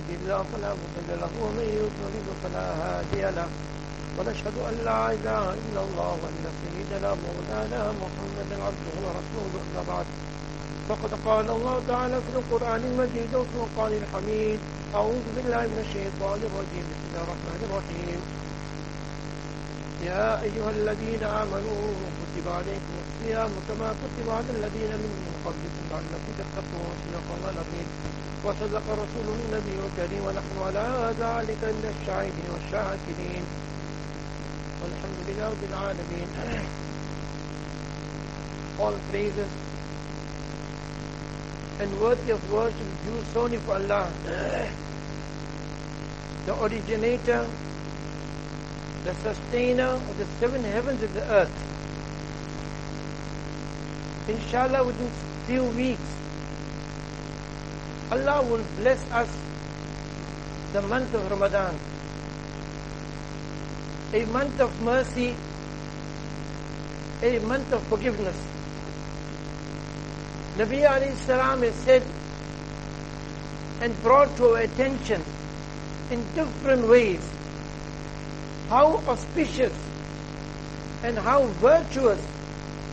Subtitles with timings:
[0.00, 3.48] يهدي الله فلا مضل له ومن يضلل فلا هادي له.
[4.18, 10.06] ونشهد أن لا إله إلا الله وأن سيدنا مولانا محمدا عبده ورسوله أما بعد.
[10.88, 14.58] فقد قال الله تعالى في القرآن المجيد والفرقان الحميد
[14.94, 16.86] أعوذ بالله من الشيطان الرجيم.
[16.92, 18.20] بسم الله الرحمن الرحيم.
[20.10, 21.82] يا أيها الذين آمنوا
[22.20, 25.12] كتب عليكم الصيام كما كتب على الذين من
[25.46, 26.94] قبلكم لعلكم تتقون.
[27.04, 27.88] صدق الله العظيم.
[28.44, 33.44] وصدق رسوله النبي الكريم ونحن على ذلك من الشاهدين والشاكرين
[34.82, 36.28] والحمد لله رب العالمين
[38.80, 39.50] all praises
[41.80, 44.08] and worthy of worship due solely for Allah
[46.46, 47.46] the originator
[49.04, 51.56] the sustainer of the seven heavens and the earth
[54.28, 55.10] inshallah within
[55.46, 56.19] few weeks
[58.10, 59.28] Allah will bless us
[60.72, 61.74] the month of Ramadan
[64.12, 65.34] a month of mercy
[67.22, 68.36] a month of forgiveness
[70.56, 72.02] Nabi alayhi salam has said
[73.80, 75.22] and brought to our attention
[76.10, 77.22] in different ways
[78.68, 79.72] how auspicious
[81.02, 82.20] and how virtuous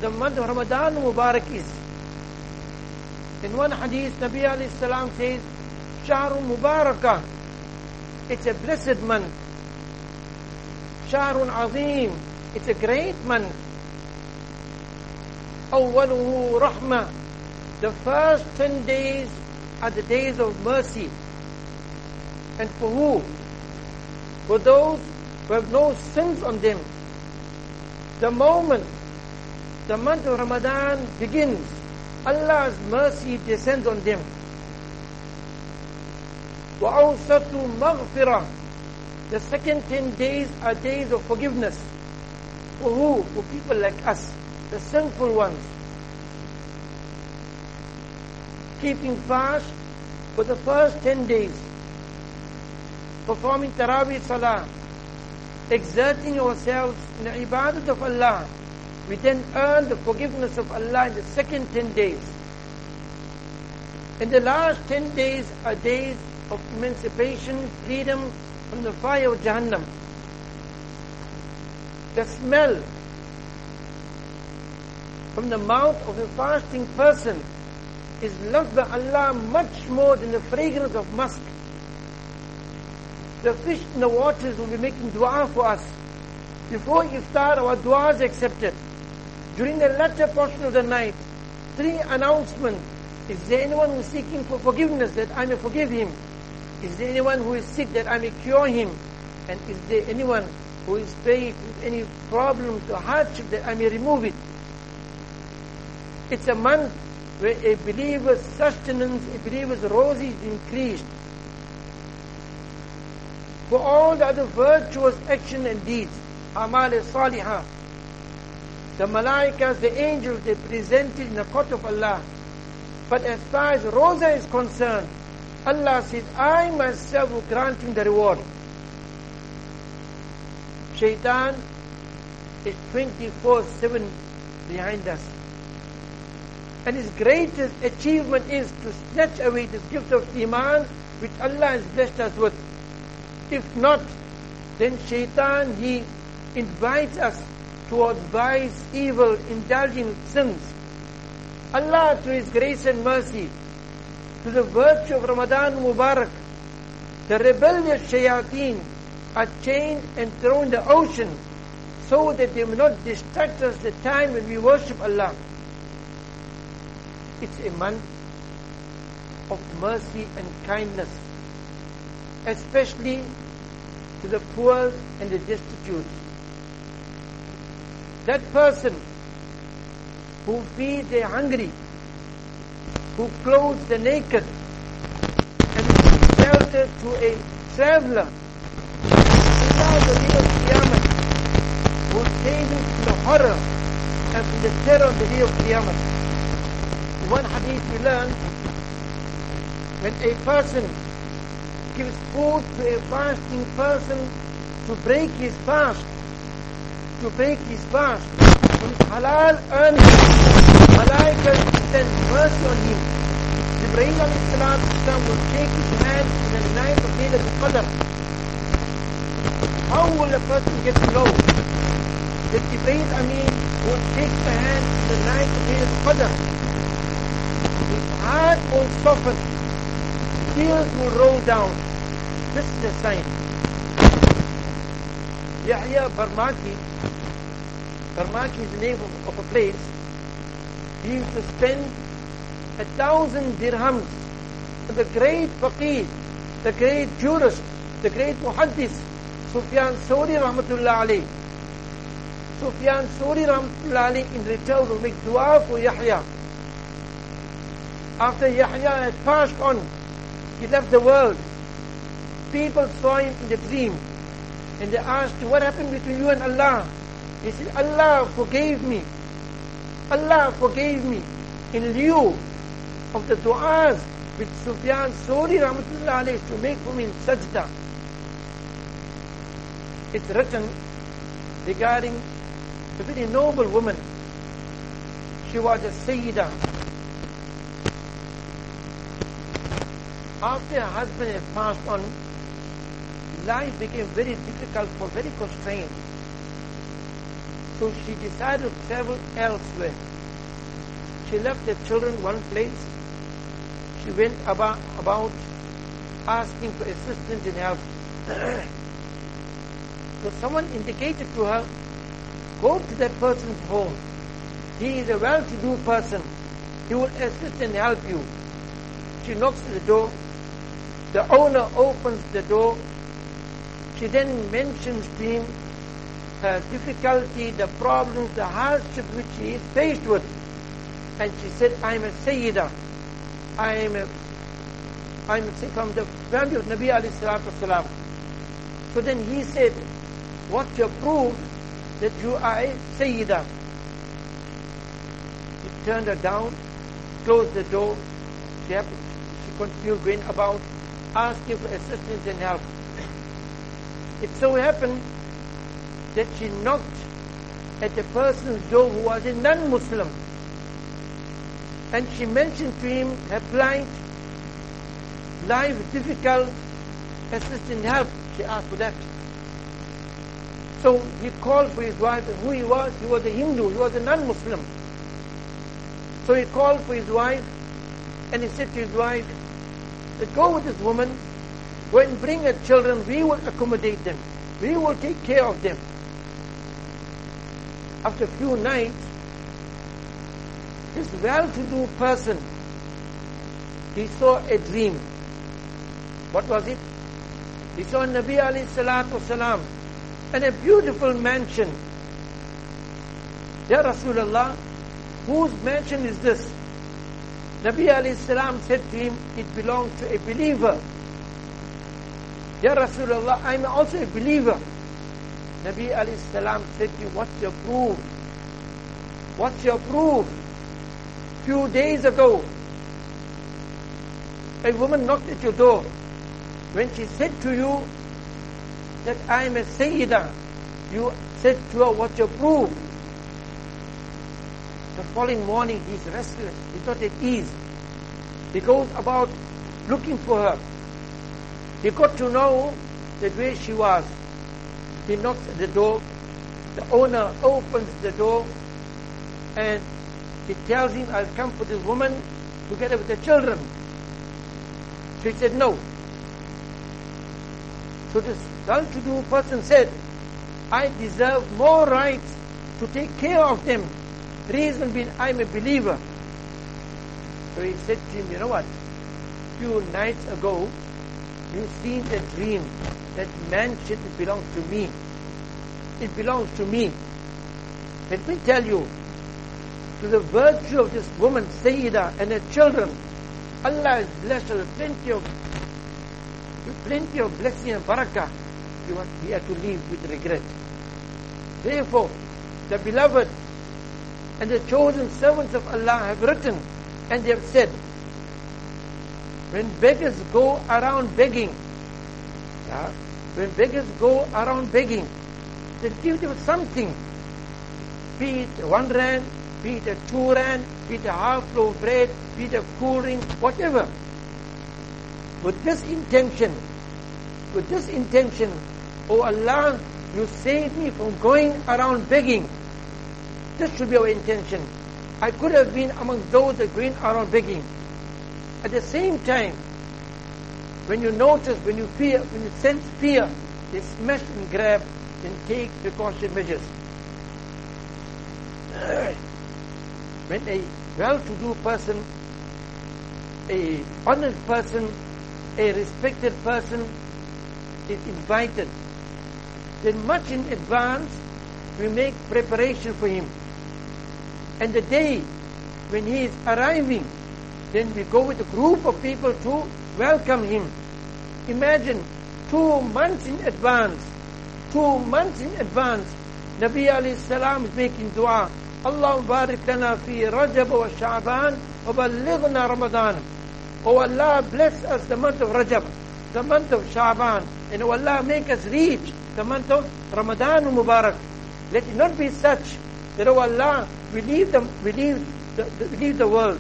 [0.01, 1.76] the month of Ramadan Mubarak is.
[3.43, 5.41] In one hadith, Nabi alayhi salam says,
[6.05, 7.21] Shahrul Mubarakah.
[8.29, 9.31] It's a blessed month.
[11.09, 12.17] Shahrun Azim.
[12.55, 13.53] It's a great month.
[15.71, 17.11] Awwaluhu Rahmah.
[17.81, 19.29] The first ten days
[19.81, 21.09] are the days of mercy.
[22.57, 23.19] And for who?
[24.47, 24.99] For those
[25.47, 26.79] who have no sins on them.
[28.19, 28.83] The moment
[29.87, 31.76] the month of Ramadan begins,
[32.26, 34.20] Allah's mercy descends on them.
[36.80, 38.46] وَأَوْسَطُ مَغْفِرَةً
[39.30, 41.78] The second ten days are days of forgiveness.
[42.80, 43.22] For who?
[43.34, 44.32] For people like us,
[44.70, 45.58] the sinful ones.
[48.80, 49.66] Keeping fast
[50.34, 51.54] for the first ten days.
[53.26, 54.66] Performing Taraweeh Salah.
[55.70, 58.46] Exerting ourselves in the ibadat of Allah.
[59.09, 62.19] We then earn the forgiveness of Allah in the second ten days.
[64.19, 66.17] In the last ten days are days
[66.51, 68.31] of emancipation, freedom
[68.69, 69.83] from the fire of Jahannam.
[72.15, 72.83] The smell
[75.35, 77.41] from the mouth of a fasting person
[78.21, 81.39] is loved by Allah much more than the fragrance of musk.
[83.43, 85.85] The fish in the waters will be making dua for us.
[86.71, 88.73] Before iftar, our dua is accepted.
[89.57, 91.15] During the latter portion of the night,
[91.77, 92.79] three announcements.
[93.27, 96.11] Is there anyone who is seeking for forgiveness that I may forgive him?
[96.83, 98.91] Is there anyone who is sick that I may cure him?
[99.49, 100.45] And is there anyone
[100.85, 104.35] who is faced with any problem or hardship that I may remove it?
[106.29, 106.93] It's a month
[107.39, 111.05] where a believer's sustenance, a believer's rozi is increased.
[113.69, 116.11] For all the other virtuous action and deeds,
[116.55, 117.63] amal salihah,
[118.97, 122.21] the malaikas, the angels, they presented in the court of Allah.
[123.09, 125.07] But as far as Rosa is concerned,
[125.65, 128.39] Allah says, I myself will grant him the reward.
[130.95, 131.55] Shaitan
[132.65, 134.09] is 24-7
[134.67, 135.23] behind us.
[136.85, 140.85] And his greatest achievement is to snatch away this gift of Iman
[141.19, 142.53] which Allah has blessed us with.
[143.51, 144.01] If not,
[144.77, 146.03] then Shaitan, he
[146.55, 147.41] invites us
[147.89, 150.61] towards vice, evil, indulging sins.
[151.73, 153.49] Allah, through His grace and mercy,
[154.43, 156.29] to the virtue of Ramadan Mubarak,
[157.27, 158.79] the rebellious shayateen
[159.35, 161.29] are chained and thrown in the ocean
[162.07, 165.35] so that they will not distract us the time when we worship Allah.
[167.41, 168.01] It's a month
[169.51, 171.09] of mercy and kindness,
[172.45, 173.23] especially
[174.21, 176.05] to the poor and the destitute.
[178.27, 178.93] That person
[180.45, 181.71] who feeds the hungry,
[183.15, 187.37] who clothes the naked, and gives shelter to a
[187.77, 188.27] traveler,
[189.63, 191.01] without the day of Qiyamah,
[192.13, 193.57] will save him from the horror
[194.35, 195.97] and from the terror of the day of Qiyamah.
[197.23, 198.29] In one hadith we learn,
[200.03, 200.83] when a person
[201.95, 204.19] gives food to a fasting person
[204.87, 206.05] to break his fast,
[207.21, 208.21] to break his fast
[208.77, 210.17] from halal earnings,
[210.93, 211.53] Malaika
[211.89, 212.99] send mercy on him.
[213.81, 217.85] The Jibreel Islam will take his hand in the night of Laylat al-Qadr.
[219.89, 221.25] How will a person get to know
[222.53, 223.49] that Jibreel Amin
[223.87, 226.31] will take the hand in the night of Laylat al-Qadr?
[227.93, 229.37] His heart will soften.
[230.53, 231.73] Tears will roll down.
[232.53, 233.36] This is a sign.
[235.67, 236.73] Yahya Barmaki,
[238.15, 239.75] Barmaki is the name of, of a place.
[241.03, 241.83] He used to spend
[242.79, 244.07] a thousand dirhams.
[244.87, 246.07] The great faqih,
[246.63, 247.61] the great jurist,
[248.01, 248.95] the great muhaddis,
[249.51, 251.21] Sufyan Sori Rahmatullah Ali.
[252.61, 256.23] Sufyan Sori Rahmatullah in return will make dua for Yahya.
[258.21, 259.85] After Yahya had passed on,
[260.61, 261.35] he left the world.
[262.53, 263.99] People saw him in the dream
[264.79, 266.87] and they asked, what happened between you and Allah?
[267.43, 269.03] He said, Allah forgave me.
[270.11, 271.21] Allah forgave me
[271.73, 272.35] in lieu
[273.13, 273.97] of the du'as
[274.37, 277.67] which Sufyan Sori Rahmatullah alayhi to make for me in sajda.
[280.13, 280.69] It's written
[281.65, 282.15] regarding
[282.99, 283.97] a very noble woman.
[285.51, 286.49] She was a Sayyida.
[290.41, 292.03] After her husband had passed on,
[293.47, 295.89] life became very difficult for very constrained.
[297.79, 299.93] So she decided to travel elsewhere.
[301.29, 302.85] She left the children one place
[304.03, 305.31] she went about, about
[306.27, 307.77] asking for assistance and help.
[310.23, 311.65] so someone indicated to her,
[312.61, 313.93] go to that person's home.
[314.79, 316.21] He is a well-to-do person.
[316.87, 318.23] He will assist and help you.
[319.25, 320.09] She knocks at the door.
[321.13, 322.77] The owner opens the door.
[323.99, 325.45] She then mentions to him
[326.41, 330.23] her difficulty, the problems, the hardship which he is faced with.
[331.19, 332.69] And she said, I'm a Sayyidah.
[333.57, 334.07] I am a,
[335.27, 337.87] I'm from the family of Nabi alayhi salatu.
[338.93, 339.71] So then he said,
[340.51, 341.35] what's your proof
[341.99, 343.43] that you are a Sayyidah?
[345.63, 346.55] He turned her down,
[347.23, 347.97] closed the door.
[348.67, 350.61] She, had, she continued going about,
[351.15, 352.61] asking for assistance and help.
[354.21, 355.01] It so happened
[356.15, 356.83] that she knocked
[357.81, 360.09] at the person's door who was a non-Muslim
[361.93, 363.87] and she mentioned to him her plight,
[365.45, 366.49] life difficult,
[367.31, 368.07] assisting help.
[368.35, 368.93] She asked for that.
[370.81, 373.95] So he called for his wife, who he was, he was a Hindu, he was
[373.95, 374.59] a non-Muslim.
[376.25, 377.43] So he called for his wife,
[378.33, 379.25] and he said to his wife,
[380.19, 381.15] let go with this woman,
[381.93, 384.17] and bring her children, we will accommodate them.
[384.61, 385.77] We will take care of them.
[388.03, 388.95] After a few nights,
[390.95, 392.37] this well-to-do person,
[393.95, 394.95] he saw a dream.
[396.31, 396.77] What was it?
[397.75, 399.61] He saw Nabi alayhi salatu salam
[400.33, 401.69] and a beautiful mansion.
[403.69, 404.55] Ya Rasulullah,
[405.25, 406.49] whose mansion is this?
[407.63, 410.79] Nabi alayhi salam said to him, it belongs to a believer.
[412.61, 414.57] Ya Rasulullah, I'm also a believer.
[415.63, 417.97] Nabi alayhi salam said to you, what's your proof?
[419.37, 420.25] What's your proof?
[421.47, 422.43] few days ago,
[424.65, 425.81] a woman knocked at your door.
[426.73, 427.87] When she said to you
[429.05, 430.29] that I am a Sayyidah,
[430.91, 432.67] you said to her, what's your proof?
[434.97, 436.53] The following morning, he's restless.
[436.73, 437.49] He's not at ease.
[438.51, 439.29] He goes about
[439.87, 440.59] looking for her.
[441.81, 442.73] He got to know
[443.21, 444.05] that where she was.
[445.07, 446.01] He knocks at the door.
[446.75, 448.45] The owner opens the door
[449.55, 449.81] and
[450.47, 452.21] he tells him, I'll come for this woman
[452.69, 453.59] together with the children.
[455.23, 455.77] She said, no.
[458.13, 459.91] So this well-to-do person said,
[460.71, 462.35] I deserve more rights
[462.79, 463.87] to take care of them.
[464.49, 465.97] Reason being, I'm a believer.
[467.55, 468.65] So he said to him, you know what?
[469.59, 470.69] Few nights ago,
[471.53, 472.63] you seen the dream
[473.15, 474.89] that mansion belongs to me.
[476.01, 476.91] It belongs to me.
[478.09, 478.87] Let me tell you,
[480.01, 482.95] to the virtue of this woman, Sayyida, and her children.
[483.65, 485.23] Allah has blessed her with plenty of,
[486.67, 488.29] with plenty of blessing and barakah.
[488.87, 490.41] You want, he had to leave with regret.
[491.63, 492.09] Therefore,
[492.69, 493.27] the beloved
[494.39, 496.59] and the chosen servants of Allah have written
[497.09, 497.69] and they have said,
[499.51, 501.55] when beggars go around begging,
[502.67, 502.91] yeah,
[503.35, 505.07] when beggars go around begging,
[505.81, 506.93] they give them something,
[508.19, 509.23] be it one rand,
[509.63, 513.23] be it a two rand, be it a half-loaf bread, be it a cool drink,
[513.39, 513.87] whatever.
[515.43, 516.53] With this intention,
[517.53, 518.51] with this intention,
[519.09, 519.79] oh Allah,
[520.15, 522.49] you save me from going around begging.
[523.57, 524.61] This should be our intention.
[525.21, 527.63] I could have been among those that going around begging.
[528.63, 529.53] At the same time,
[530.87, 533.29] when you notice, when you fear, when you sense fear,
[533.71, 534.81] they smash and grab
[535.23, 536.61] and take precaution measures.
[540.27, 540.63] when a
[540.97, 542.03] well-to-do person,
[543.49, 544.89] a honest person,
[545.57, 546.87] a respected person
[547.89, 548.69] is invited,
[549.83, 551.11] then much in advance
[551.79, 553.27] we make preparation for him.
[554.59, 555.19] And the day
[555.89, 557.05] when he is arriving,
[557.73, 559.63] then we go with a group of people to
[559.97, 560.71] welcome him.
[561.47, 562.03] Imagine
[562.49, 564.01] two months in advance,
[564.71, 566.07] two months in advance,
[566.59, 568.49] Nabi alayhi salam is making dua.
[568.83, 571.53] Allah barik lana fi Rajab wa Sha'ban
[571.85, 573.21] wa balighna Ramadan.
[573.85, 575.85] Oh Allah bless us the month of Rajab,
[576.33, 581.15] the month of Sha'ban, and oh Allah make us reach the month of Ramadan Mubarak.
[581.71, 582.63] Let it not be such
[583.17, 585.21] that oh Allah, we leave the, we leave
[585.57, 586.59] the, we leave the world.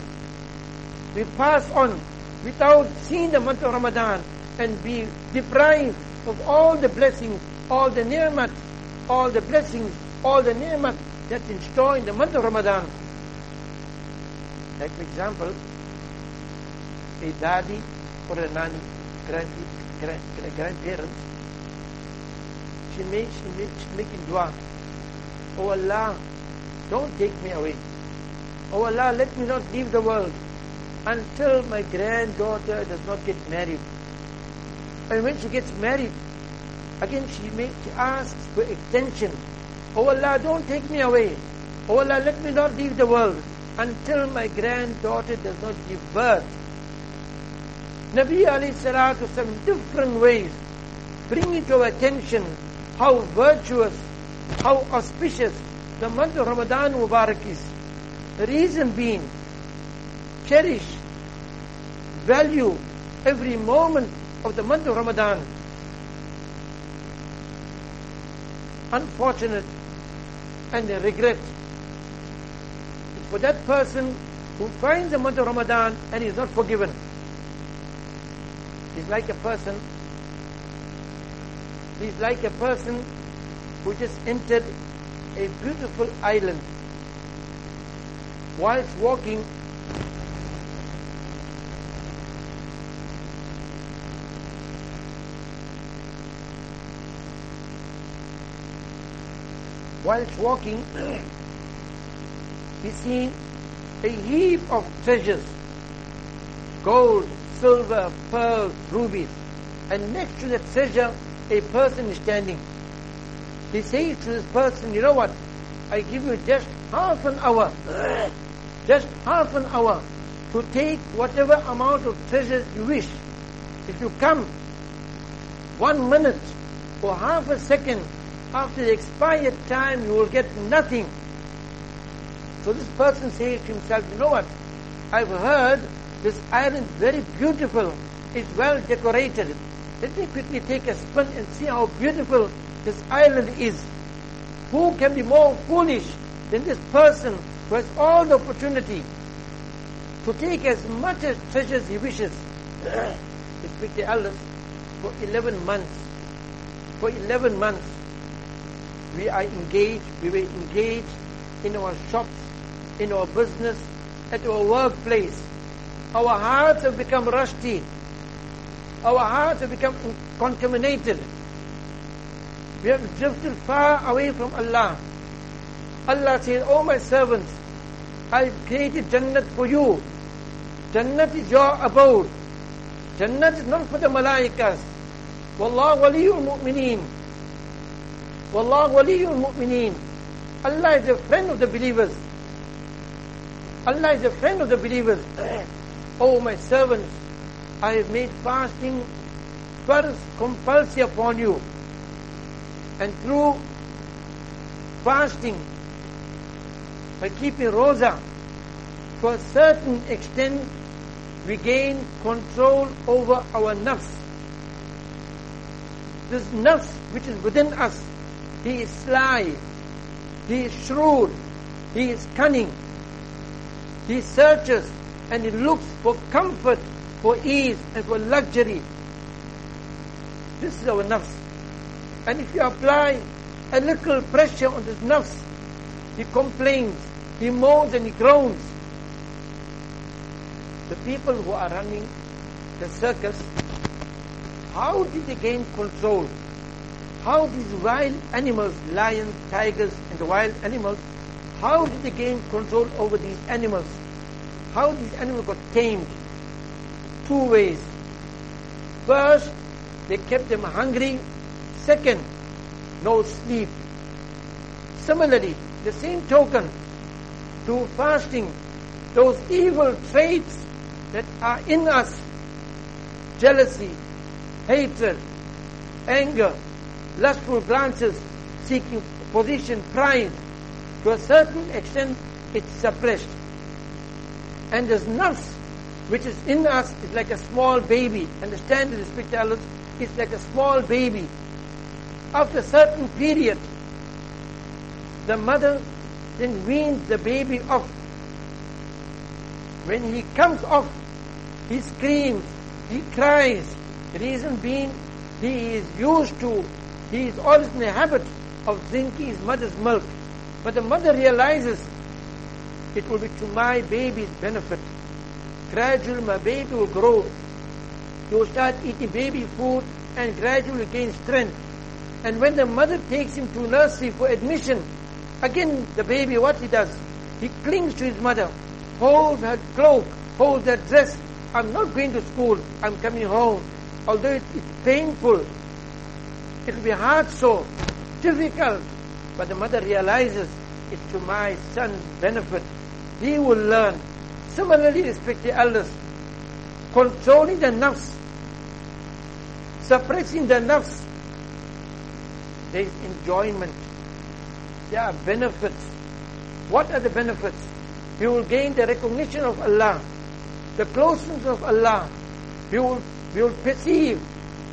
[1.17, 1.99] We pass on
[2.45, 4.21] without seeing the month of Ramadan
[4.59, 5.97] and be deprived
[6.27, 8.51] of all the blessings, all the ni'mat,
[9.09, 9.91] all the blessings,
[10.23, 10.93] all the ni'mat
[11.27, 12.85] that's in store in the month of Ramadan.
[14.79, 15.55] Like for example,
[17.23, 17.81] a daddy
[18.29, 18.79] or a nanny,
[19.25, 19.49] grand,
[19.99, 20.21] grand,
[20.55, 21.19] grandparents,
[22.95, 24.53] she makes, she makes making dua.
[25.57, 26.15] Oh Allah,
[26.91, 27.75] don't take me away.
[28.71, 30.31] Oh Allah, let me not leave the world
[31.07, 33.79] until my granddaughter does not get married.
[35.09, 36.11] And when she gets married,
[36.99, 39.31] again she, makes, asks for extension.
[39.95, 41.33] Oh Allah, don't take me away.
[41.87, 43.41] Oh Allah, let me not leave the world
[43.77, 46.43] until my granddaughter does not give birth.
[48.13, 50.51] Nabi alayhi salatu some different ways
[51.29, 52.43] bring it to attention
[52.97, 53.95] how virtuous,
[54.59, 55.53] how auspicious
[55.99, 57.63] the month of Ramadan Mubarak is.
[58.37, 59.23] The reason being,
[60.47, 60.96] cherish,
[62.27, 62.77] value
[63.25, 64.09] every moment
[64.43, 65.39] of the month of Ramadan.
[68.91, 69.63] Unfortunate
[70.73, 71.37] and a regret
[73.31, 74.13] for that person
[74.57, 76.91] who finds the month of Ramadan and is not forgiven.
[78.95, 79.79] He's like a person,
[81.99, 83.03] he's like a person
[83.83, 84.63] who just entered
[85.37, 86.59] a beautiful island.
[88.57, 89.45] Whilst walking,
[100.07, 100.81] whilst walking,
[102.81, 103.33] he seen
[104.03, 105.43] a heap of treasures
[106.85, 107.27] gold,
[107.59, 109.27] silver, pearls, rubies.
[109.91, 111.13] And next to that treasure,
[111.49, 112.57] a person is standing.
[113.73, 115.31] He says to this person, you know what?
[115.91, 117.73] I give you just half an hour,
[118.87, 120.01] just half an hour
[120.53, 123.07] to take whatever amount of treasures you wish.
[123.89, 124.45] If you come
[125.77, 126.39] one minute
[127.01, 128.01] or half a second
[128.53, 131.09] after the expired time, you will get nothing.
[132.63, 134.45] So this person says to himself, you know what?
[135.11, 135.81] I've heard
[136.21, 137.93] this island is very beautiful.
[138.33, 139.55] It's well decorated.
[140.01, 142.49] Let me quickly take a spin and see how beautiful
[142.83, 143.81] this island is.
[144.71, 146.05] Who can be more foolish
[146.51, 147.37] than this person
[147.69, 149.03] who has all the opportunity
[150.25, 152.31] to take as much as treasures he wishes?
[152.83, 154.37] he speak the elders
[155.01, 156.03] for 11 months.
[156.99, 157.87] For 11 months,
[159.17, 161.07] we are engaged, we were engaged
[161.63, 162.29] in our shops,
[162.99, 163.77] in our business,
[164.31, 165.41] at our workplace.
[166.13, 167.81] Our hearts have become rusty.
[169.03, 169.95] Our hearts have become
[170.37, 171.19] contaminated.
[172.83, 174.95] We have drifted far away from Allah.
[176.07, 177.51] Allah says, Oh my servants,
[178.31, 180.01] I've created Jannat for you.
[180.93, 182.29] Jannat is your abode.
[183.17, 184.77] Jannat is not for the malaikas.
[185.57, 187.16] Wallah waliyul mu'mineen.
[188.53, 189.93] Wallah waliyul mu'mineen.
[190.63, 192.15] Allah is a friend of the believers.
[193.85, 195.23] Allah is a friend of the believers.
[196.19, 197.09] oh my servants,
[197.81, 199.05] I have made fasting
[199.85, 201.61] first compulsory upon you.
[202.99, 203.55] And through
[205.03, 205.57] fasting,
[207.21, 208.19] by keeping rosa,
[209.21, 210.61] to a certain extent,
[211.47, 214.11] we gain control over our nafs.
[216.29, 218.03] This nafs which is within us,
[218.63, 219.55] he is sly,
[220.47, 221.33] he is shrewd,
[221.93, 222.71] he is cunning.
[224.07, 224.89] He searches
[225.29, 226.79] and he looks for comfort,
[227.21, 228.81] for ease and for luxury.
[230.61, 231.29] This is our nafs.
[232.25, 233.21] And if you apply
[233.71, 235.35] a little pressure on this nafs,
[236.15, 236.95] he complains,
[237.39, 238.61] he moans and he groans.
[240.89, 242.07] The people who are running
[242.79, 243.41] the circus,
[244.73, 246.27] how did they gain control?
[247.27, 250.97] How these wild animals, lions, tigers, and the wild animals,
[251.59, 253.85] how did they gain control over these animals?
[254.73, 256.07] How these animals got tamed?
[257.27, 257.83] Two ways.
[259.05, 259.51] First,
[260.07, 261.19] they kept them hungry.
[261.81, 262.23] Second,
[263.03, 263.67] no sleep.
[264.99, 265.53] Similarly,
[265.83, 266.69] the same token
[267.65, 268.49] through fasting,
[269.15, 270.63] those evil traits
[271.11, 272.21] that are in us,
[273.37, 273.91] jealousy,
[274.65, 275.17] hatred,
[276.07, 276.55] anger,
[277.17, 278.19] lustful glances,
[278.65, 280.31] seeking position, pride,
[281.03, 282.17] to a certain extent
[282.53, 283.27] it's suppressed.
[284.71, 285.53] And this nafs
[286.09, 288.27] which is in us is like a small baby.
[288.41, 289.61] Understand the spirituality
[289.99, 291.27] is like a small baby.
[292.33, 293.57] After a certain period,
[295.25, 295.81] the mother
[296.37, 297.87] then weans the baby off.
[299.85, 300.87] When he comes off,
[301.67, 302.43] he screams,
[302.89, 303.65] he cries.
[304.13, 304.93] The Reason being,
[305.41, 306.63] he is used to,
[307.11, 308.21] he is always in the habit
[308.65, 310.03] of drinking his mother's milk.
[310.63, 311.79] But the mother realizes
[312.95, 314.79] it will be to my baby's benefit.
[315.71, 317.25] Gradually my baby will grow.
[318.29, 319.83] He will start eating baby food
[320.17, 321.55] and gradually gain strength.
[322.23, 324.83] And when the mother takes him to nursery for admission,
[325.41, 326.93] again the baby, what he does?
[327.39, 328.51] He clings to his mother,
[328.99, 330.05] holds her cloak,
[330.37, 331.15] holds her dress.
[331.53, 333.63] I'm not going to school, I'm coming home.
[334.07, 334.45] Although it's
[334.83, 335.45] painful,
[336.67, 337.65] it will be hard so,
[338.21, 338.81] difficult.
[339.37, 340.49] But the mother realizes
[340.91, 342.63] it's to my son's benefit.
[343.21, 343.99] He will learn.
[344.49, 345.89] Similarly, respect the elders.
[346.91, 348.13] Controlling the nafs,
[349.83, 351.03] suppressing the nafs,
[352.71, 353.73] there is enjoyment.
[354.89, 355.83] There are benefits.
[356.69, 357.67] What are the benefits?
[358.19, 360.01] You will gain the recognition of Allah,
[360.75, 362.09] the closeness of Allah.
[362.71, 363.01] You will,
[363.35, 364.19] you will perceive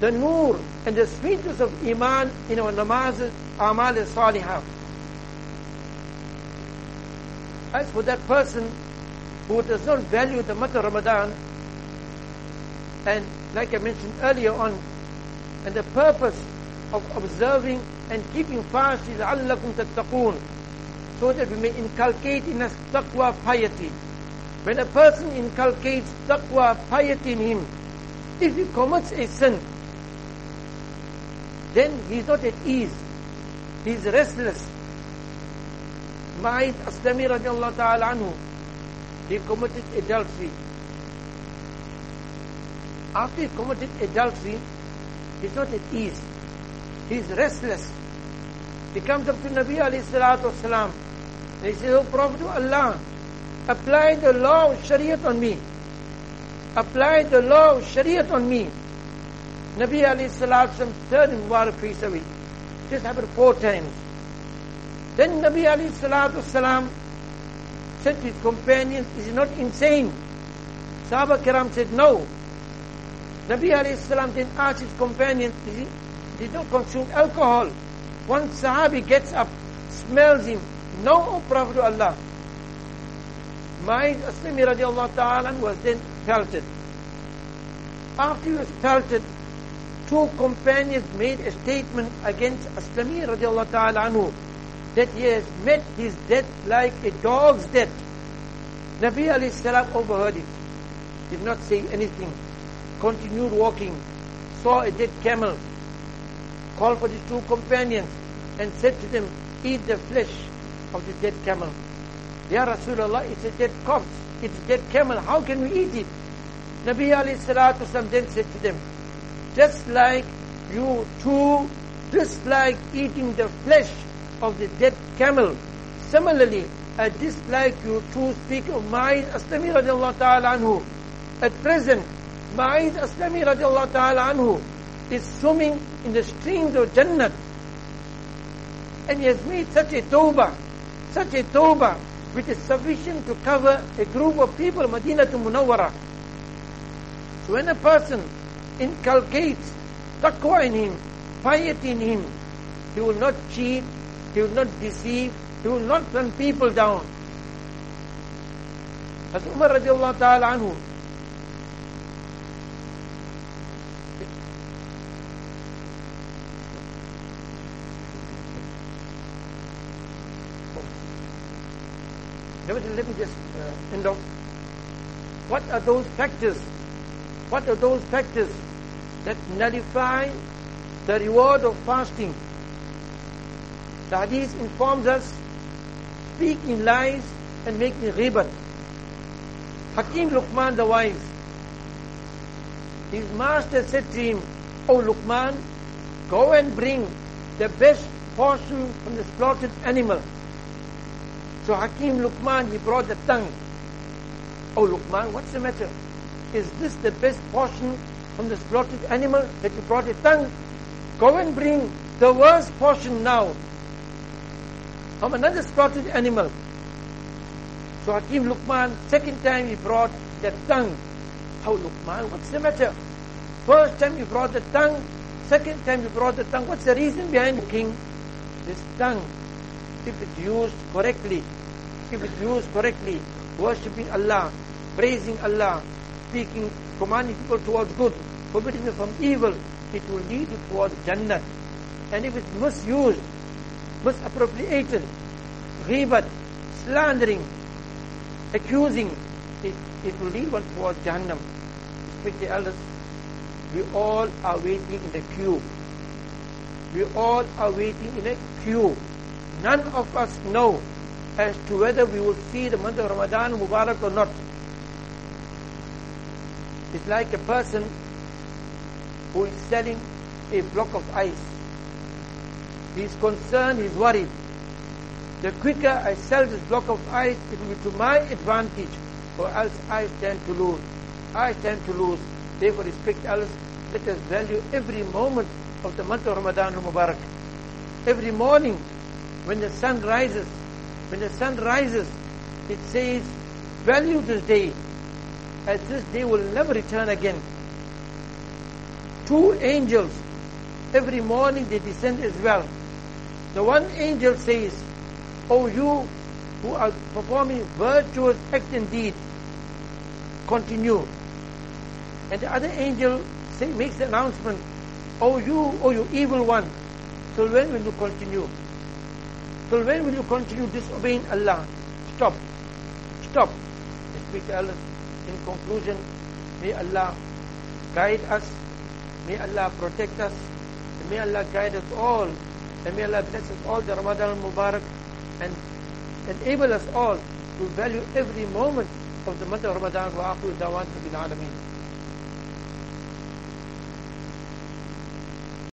[0.04, 4.62] the nur and the sweetness of iman in our namaz, amal salihah.
[7.72, 8.70] As for that person
[9.48, 11.32] who does not value the month of Ramadan,
[13.06, 14.78] and like I mentioned earlier on,
[15.64, 16.38] and the purpose
[16.92, 20.38] of observing and keeping fast is allakum tattaqun,
[21.18, 23.88] so that we may inculcate in us taqwa piety.
[24.64, 27.66] When a person inculcates taqwa piety in him,
[28.38, 29.58] if he commits a sin,
[31.74, 32.94] then he is not at ease.
[33.84, 34.64] He is restless.
[36.40, 38.32] Ma'iz Aslami radiallahu ta'ala anhu,
[39.28, 40.50] he committed adultery.
[43.14, 44.58] After he committed adultery,
[45.40, 46.20] he is not at ease.
[47.08, 47.90] He is restless.
[48.94, 50.92] He comes up to Nabi alayhi salatu wasalam.
[51.58, 52.98] And he says, Oh Prophet of Allah,
[53.68, 55.58] apply the law of Shariat on me.
[56.76, 58.70] Apply the law of Shariat on me.
[59.76, 62.22] Nabi salatu wasalam turned Mubarak away.
[62.90, 63.92] This happened four times.
[65.16, 66.88] Then Nabi salatu wasalam
[68.02, 70.12] said to his companions, is he not insane?
[71.08, 72.26] Sahaba Kiram said, no.
[73.48, 75.86] Nabi Ali salam then asked his companions, he
[76.38, 77.66] did not consume alcohol.
[78.26, 79.48] One Sahabi gets up,
[79.90, 80.60] smells him.
[81.02, 82.16] No, O Prophet Allah.
[83.84, 86.64] Ma'iz Aslami radiallahu ta'ala was then pelted.
[88.18, 89.22] After he was pelted,
[90.08, 94.32] two companions made a statement against Aslami radiallahu ta'ala anhu
[94.94, 97.90] that he has met his death like a dog's death.
[99.00, 100.44] Nabi alayhi salam overheard it,
[101.30, 102.32] did not say anything,
[103.00, 103.94] continued walking,
[104.62, 105.56] saw a dead camel,
[106.76, 108.08] called for his two companions
[108.58, 109.28] and said to them,
[109.64, 110.32] eat the flesh
[110.92, 111.70] of the dead camel.
[112.50, 114.06] Ya Rasulullah, it's a dead corpse,
[114.42, 116.06] it's a dead camel, how can we eat it?
[116.84, 118.78] Nabi alayhi salatu then said to them,
[119.54, 120.24] just like
[120.72, 121.68] you two
[122.10, 123.90] dislike eating the flesh
[124.42, 125.56] of the dead camel.
[126.10, 126.64] Similarly,
[126.98, 130.84] I dislike you to speak of Ma'iz Aslami radiallahu ta'ala anhu.
[131.42, 132.04] At present,
[132.54, 134.62] Ma'iz Aslami radiallahu ta'ala anhu
[135.10, 137.32] is swimming in the streams of Jannah.
[139.08, 140.54] And he has made such a tawbah,
[141.12, 141.98] such a tawbah,
[142.34, 145.92] which is sufficient to cover a group of people, Madinah to Munawwara.
[147.46, 148.22] So when a person
[148.80, 149.72] inculcates
[150.20, 150.96] taqwa in him,
[151.42, 152.24] piety in him,
[152.94, 153.84] he will not cheat,
[154.34, 155.32] he will not deceive,
[155.62, 157.04] he will not run people down.
[159.32, 160.74] Hazrat Umar radiallahu ta'ala anhu
[172.96, 174.16] let me just uh, end off.
[175.48, 176.56] What are those factors?
[177.54, 178.50] What are those factors
[179.22, 180.28] that nullify
[181.06, 182.34] the reward of fasting?
[184.10, 185.32] The hadith informs us
[186.34, 187.22] speaking lies
[187.64, 188.50] and making ghibat.
[189.94, 191.24] Hakim Luqman the wise,
[193.12, 194.42] his master said to him,
[194.88, 195.54] O Luqman,
[196.28, 197.06] go and bring
[197.58, 200.20] the best portion from the slaughtered animal
[201.66, 203.50] so Hakim Luqman, he brought the tongue.
[204.76, 205.88] Oh Luqman, what's the matter?
[206.54, 207.98] Is this the best portion
[208.36, 210.50] from the slaughtered animal that you brought the tongue?
[211.18, 213.52] Go and bring the worst portion now
[215.18, 216.50] from another slaughtered animal.
[218.04, 220.10] So Hakim Luqman, second time he brought
[220.42, 220.96] the tongue.
[221.62, 222.94] How Luqman, what's the matter?
[223.66, 225.02] First time you brought the tongue,
[225.48, 226.68] second time you brought the tongue.
[226.68, 227.96] What's the reason behind the king?
[228.66, 229.24] This tongue
[230.06, 231.42] if it's used correctly,
[232.12, 233.20] if it's used correctly,
[233.58, 234.52] worshipping Allah,
[234.96, 235.82] praising Allah,
[236.34, 236.68] speaking,
[236.98, 238.12] commanding people towards good,
[238.50, 239.54] forbidding them from evil,
[239.94, 241.40] it will lead you towards Jannah.
[242.10, 243.20] And if it's misused,
[244.04, 245.02] misappropriated,
[245.86, 246.28] ghibat,
[246.82, 247.46] slandering,
[248.52, 249.14] accusing,
[249.62, 251.38] it, it will lead one towards Jahannam.
[252.20, 252.74] Speak the elders,
[253.72, 255.62] we all are waiting in the queue.
[256.94, 258.96] We all are waiting in a queue
[259.62, 260.80] none of us know
[261.38, 264.28] as to whether we will see the month of Ramadan Mubarak or not.
[266.94, 267.84] It's like a person
[269.32, 270.00] who is selling
[270.52, 271.44] a block of ice.
[272.94, 274.28] He's concerned, he's worried.
[275.42, 278.94] The quicker I sell this block of ice, it will be to my advantage,
[279.36, 280.80] or else I stand to lose.
[281.34, 282.20] I stand to lose.
[282.60, 283.48] Therefore, respect Allah.
[283.92, 285.48] Let us value every moment
[285.82, 287.18] of the month of Ramadan Mubarak.
[288.06, 288.76] Every morning,
[289.44, 290.46] when the sun rises,
[291.10, 292.08] when the sun rises,
[292.68, 293.22] it says,
[293.82, 294.72] value this day,
[295.66, 297.40] as this day will never return again.
[299.26, 300.12] Two angels,
[300.92, 302.66] every morning they descend as well.
[303.54, 304.74] The one angel says,
[305.48, 306.06] O you
[306.62, 309.16] who are performing virtuous acts and deeds,
[310.46, 311.06] continue.
[312.30, 313.22] And the other angel
[313.52, 314.58] say, makes the announcement,
[315.20, 316.68] O you, O you evil one,
[317.36, 318.48] so when will you continue?
[319.70, 321.66] So when will you continue disobeying Allah?
[322.16, 322.34] Stop.
[323.30, 323.50] Stop.
[324.30, 324.74] Speak to Allah.
[325.28, 325.96] In conclusion,
[326.60, 327.14] may Allah
[327.94, 328.44] guide us.
[329.26, 330.32] May Allah protect us.
[331.00, 332.28] And may Allah guide us all.
[332.84, 334.82] And may Allah bless us all the Ramadan al-Mubarak
[335.40, 335.54] and
[336.28, 338.88] enable us all to value every moment
[339.26, 340.34] of the month of Ramadan wa.